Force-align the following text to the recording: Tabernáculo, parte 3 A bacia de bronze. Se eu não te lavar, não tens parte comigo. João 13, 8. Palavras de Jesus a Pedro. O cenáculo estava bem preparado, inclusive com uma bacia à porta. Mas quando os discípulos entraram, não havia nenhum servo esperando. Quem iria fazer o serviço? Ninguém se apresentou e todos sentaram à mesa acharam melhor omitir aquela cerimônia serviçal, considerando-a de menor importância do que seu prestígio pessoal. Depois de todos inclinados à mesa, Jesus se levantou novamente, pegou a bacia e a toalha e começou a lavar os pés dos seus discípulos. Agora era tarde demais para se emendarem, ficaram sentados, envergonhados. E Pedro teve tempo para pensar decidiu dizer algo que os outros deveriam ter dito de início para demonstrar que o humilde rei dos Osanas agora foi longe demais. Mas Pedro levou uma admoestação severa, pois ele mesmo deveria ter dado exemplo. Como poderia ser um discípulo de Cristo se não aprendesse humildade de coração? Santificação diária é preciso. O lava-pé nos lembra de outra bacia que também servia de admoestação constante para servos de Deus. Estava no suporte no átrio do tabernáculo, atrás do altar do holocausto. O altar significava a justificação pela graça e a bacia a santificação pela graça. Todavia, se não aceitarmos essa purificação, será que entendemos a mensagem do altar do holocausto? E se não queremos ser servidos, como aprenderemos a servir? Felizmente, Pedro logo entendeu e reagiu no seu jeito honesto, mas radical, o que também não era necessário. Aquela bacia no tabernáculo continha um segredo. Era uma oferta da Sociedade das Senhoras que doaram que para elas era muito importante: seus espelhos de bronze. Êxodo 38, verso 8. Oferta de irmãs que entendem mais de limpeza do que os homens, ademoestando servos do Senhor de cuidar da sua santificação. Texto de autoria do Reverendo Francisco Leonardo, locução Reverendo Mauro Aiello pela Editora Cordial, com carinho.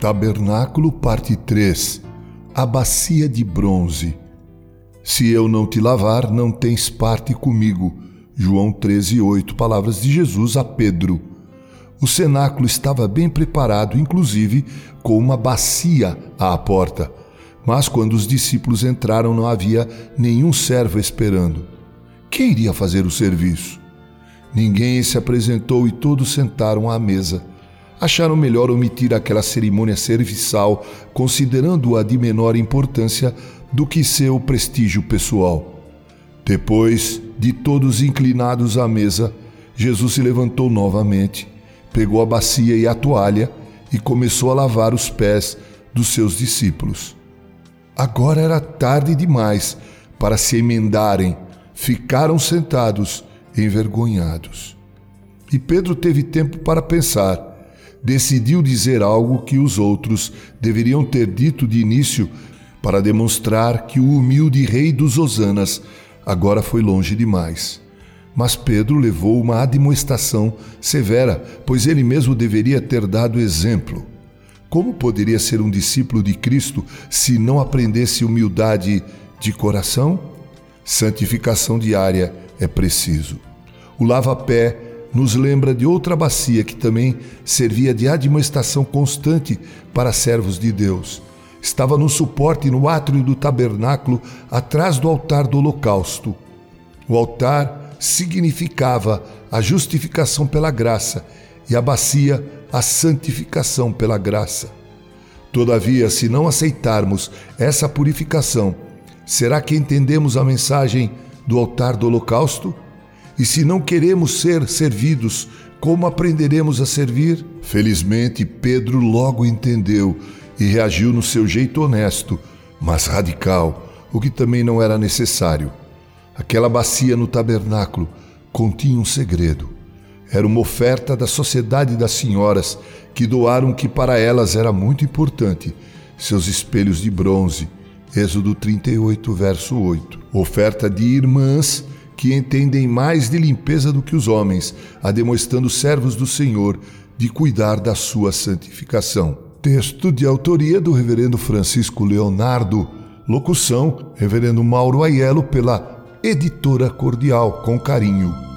Tabernáculo, 0.00 0.92
parte 0.92 1.34
3 1.34 2.00
A 2.54 2.64
bacia 2.64 3.28
de 3.28 3.42
bronze. 3.42 4.16
Se 5.02 5.28
eu 5.28 5.48
não 5.48 5.66
te 5.66 5.80
lavar, 5.80 6.30
não 6.30 6.52
tens 6.52 6.88
parte 6.88 7.34
comigo. 7.34 7.92
João 8.32 8.70
13, 8.70 9.20
8. 9.20 9.56
Palavras 9.56 10.00
de 10.00 10.12
Jesus 10.12 10.56
a 10.56 10.62
Pedro. 10.62 11.20
O 12.00 12.06
cenáculo 12.06 12.64
estava 12.64 13.08
bem 13.08 13.28
preparado, 13.28 13.98
inclusive 13.98 14.64
com 15.02 15.18
uma 15.18 15.36
bacia 15.36 16.16
à 16.38 16.56
porta. 16.56 17.10
Mas 17.66 17.88
quando 17.88 18.12
os 18.12 18.24
discípulos 18.24 18.84
entraram, 18.84 19.34
não 19.34 19.48
havia 19.48 19.88
nenhum 20.16 20.52
servo 20.52 21.00
esperando. 21.00 21.66
Quem 22.30 22.52
iria 22.52 22.72
fazer 22.72 23.04
o 23.04 23.10
serviço? 23.10 23.80
Ninguém 24.54 25.02
se 25.02 25.18
apresentou 25.18 25.88
e 25.88 25.90
todos 25.90 26.32
sentaram 26.32 26.88
à 26.88 27.00
mesa 27.00 27.42
acharam 28.00 28.36
melhor 28.36 28.70
omitir 28.70 29.12
aquela 29.12 29.42
cerimônia 29.42 29.96
serviçal, 29.96 30.84
considerando-a 31.12 32.02
de 32.02 32.16
menor 32.16 32.56
importância 32.56 33.34
do 33.72 33.86
que 33.86 34.04
seu 34.04 34.38
prestígio 34.38 35.02
pessoal. 35.02 35.80
Depois 36.44 37.20
de 37.38 37.52
todos 37.52 38.02
inclinados 38.02 38.78
à 38.78 38.88
mesa, 38.88 39.32
Jesus 39.76 40.14
se 40.14 40.22
levantou 40.22 40.70
novamente, 40.70 41.46
pegou 41.92 42.22
a 42.22 42.26
bacia 42.26 42.76
e 42.76 42.86
a 42.86 42.94
toalha 42.94 43.50
e 43.92 43.98
começou 43.98 44.50
a 44.50 44.54
lavar 44.54 44.94
os 44.94 45.10
pés 45.10 45.56
dos 45.92 46.08
seus 46.08 46.38
discípulos. 46.38 47.16
Agora 47.96 48.40
era 48.40 48.60
tarde 48.60 49.14
demais 49.14 49.76
para 50.18 50.36
se 50.36 50.56
emendarem, 50.56 51.36
ficaram 51.74 52.38
sentados, 52.38 53.24
envergonhados. 53.56 54.76
E 55.52 55.58
Pedro 55.58 55.94
teve 55.94 56.22
tempo 56.22 56.58
para 56.58 56.82
pensar 56.82 57.47
decidiu 58.08 58.62
dizer 58.62 59.02
algo 59.02 59.42
que 59.42 59.58
os 59.58 59.78
outros 59.78 60.32
deveriam 60.58 61.04
ter 61.04 61.26
dito 61.26 61.68
de 61.68 61.78
início 61.78 62.26
para 62.80 63.02
demonstrar 63.02 63.86
que 63.86 64.00
o 64.00 64.10
humilde 64.16 64.64
rei 64.64 64.90
dos 64.90 65.18
Osanas 65.18 65.82
agora 66.24 66.62
foi 66.62 66.80
longe 66.80 67.14
demais. 67.14 67.82
Mas 68.34 68.56
Pedro 68.56 68.98
levou 68.98 69.38
uma 69.38 69.60
admoestação 69.60 70.54
severa, 70.80 71.44
pois 71.66 71.86
ele 71.86 72.02
mesmo 72.02 72.34
deveria 72.34 72.80
ter 72.80 73.06
dado 73.06 73.38
exemplo. 73.38 74.06
Como 74.70 74.94
poderia 74.94 75.38
ser 75.38 75.60
um 75.60 75.68
discípulo 75.68 76.22
de 76.22 76.32
Cristo 76.32 76.82
se 77.10 77.38
não 77.38 77.60
aprendesse 77.60 78.24
humildade 78.24 79.04
de 79.38 79.52
coração? 79.52 80.18
Santificação 80.82 81.78
diária 81.78 82.32
é 82.58 82.66
preciso. 82.66 83.38
O 83.98 84.04
lava-pé 84.04 84.87
nos 85.12 85.34
lembra 85.34 85.74
de 85.74 85.86
outra 85.86 86.14
bacia 86.14 86.62
que 86.62 86.76
também 86.76 87.16
servia 87.44 87.94
de 87.94 88.08
admoestação 88.08 88.84
constante 88.84 89.58
para 89.92 90.12
servos 90.12 90.58
de 90.58 90.70
Deus. 90.70 91.22
Estava 91.60 91.98
no 91.98 92.08
suporte 92.08 92.70
no 92.70 92.88
átrio 92.88 93.22
do 93.22 93.34
tabernáculo, 93.34 94.20
atrás 94.50 94.98
do 94.98 95.08
altar 95.08 95.46
do 95.46 95.58
holocausto. 95.58 96.34
O 97.08 97.16
altar 97.16 97.96
significava 97.98 99.22
a 99.50 99.60
justificação 99.60 100.46
pela 100.46 100.70
graça 100.70 101.24
e 101.68 101.74
a 101.74 101.82
bacia 101.82 102.44
a 102.72 102.82
santificação 102.82 103.92
pela 103.92 104.18
graça. 104.18 104.70
Todavia, 105.52 106.10
se 106.10 106.28
não 106.28 106.46
aceitarmos 106.46 107.30
essa 107.58 107.88
purificação, 107.88 108.74
será 109.26 109.60
que 109.60 109.74
entendemos 109.74 110.36
a 110.36 110.44
mensagem 110.44 111.10
do 111.46 111.58
altar 111.58 111.96
do 111.96 112.06
holocausto? 112.06 112.74
E 113.38 113.44
se 113.44 113.64
não 113.64 113.80
queremos 113.80 114.40
ser 114.40 114.68
servidos, 114.68 115.48
como 115.80 116.06
aprenderemos 116.06 116.80
a 116.80 116.86
servir? 116.86 117.44
Felizmente, 117.62 118.44
Pedro 118.44 118.98
logo 118.98 119.46
entendeu 119.46 120.18
e 120.58 120.64
reagiu 120.64 121.12
no 121.12 121.22
seu 121.22 121.46
jeito 121.46 121.82
honesto, 121.82 122.38
mas 122.80 123.06
radical, 123.06 123.92
o 124.12 124.20
que 124.20 124.28
também 124.28 124.64
não 124.64 124.82
era 124.82 124.98
necessário. 124.98 125.70
Aquela 126.34 126.68
bacia 126.68 127.16
no 127.16 127.28
tabernáculo 127.28 128.08
continha 128.52 128.98
um 128.98 129.04
segredo. 129.04 129.70
Era 130.30 130.46
uma 130.46 130.60
oferta 130.60 131.16
da 131.16 131.26
Sociedade 131.26 131.96
das 131.96 132.12
Senhoras 132.12 132.76
que 133.14 133.26
doaram 133.26 133.72
que 133.72 133.88
para 133.88 134.18
elas 134.18 134.56
era 134.56 134.72
muito 134.72 135.04
importante: 135.04 135.74
seus 136.16 136.48
espelhos 136.48 137.00
de 137.00 137.10
bronze. 137.10 137.68
Êxodo 138.16 138.54
38, 138.54 139.32
verso 139.32 139.78
8. 139.78 140.18
Oferta 140.32 140.88
de 140.88 141.04
irmãs 141.04 141.84
que 142.18 142.34
entendem 142.34 142.88
mais 142.88 143.30
de 143.30 143.38
limpeza 143.38 143.92
do 143.92 144.02
que 144.02 144.16
os 144.16 144.26
homens, 144.26 144.74
ademoestando 145.00 145.70
servos 145.70 146.16
do 146.16 146.26
Senhor 146.26 146.76
de 147.16 147.28
cuidar 147.28 147.78
da 147.78 147.94
sua 147.94 148.32
santificação. 148.32 149.38
Texto 149.62 150.10
de 150.10 150.26
autoria 150.26 150.80
do 150.80 150.90
Reverendo 150.90 151.38
Francisco 151.38 152.04
Leonardo, 152.04 152.88
locução 153.28 154.12
Reverendo 154.16 154.64
Mauro 154.64 155.04
Aiello 155.04 155.44
pela 155.44 156.04
Editora 156.20 156.90
Cordial, 156.90 157.62
com 157.62 157.78
carinho. 157.78 158.47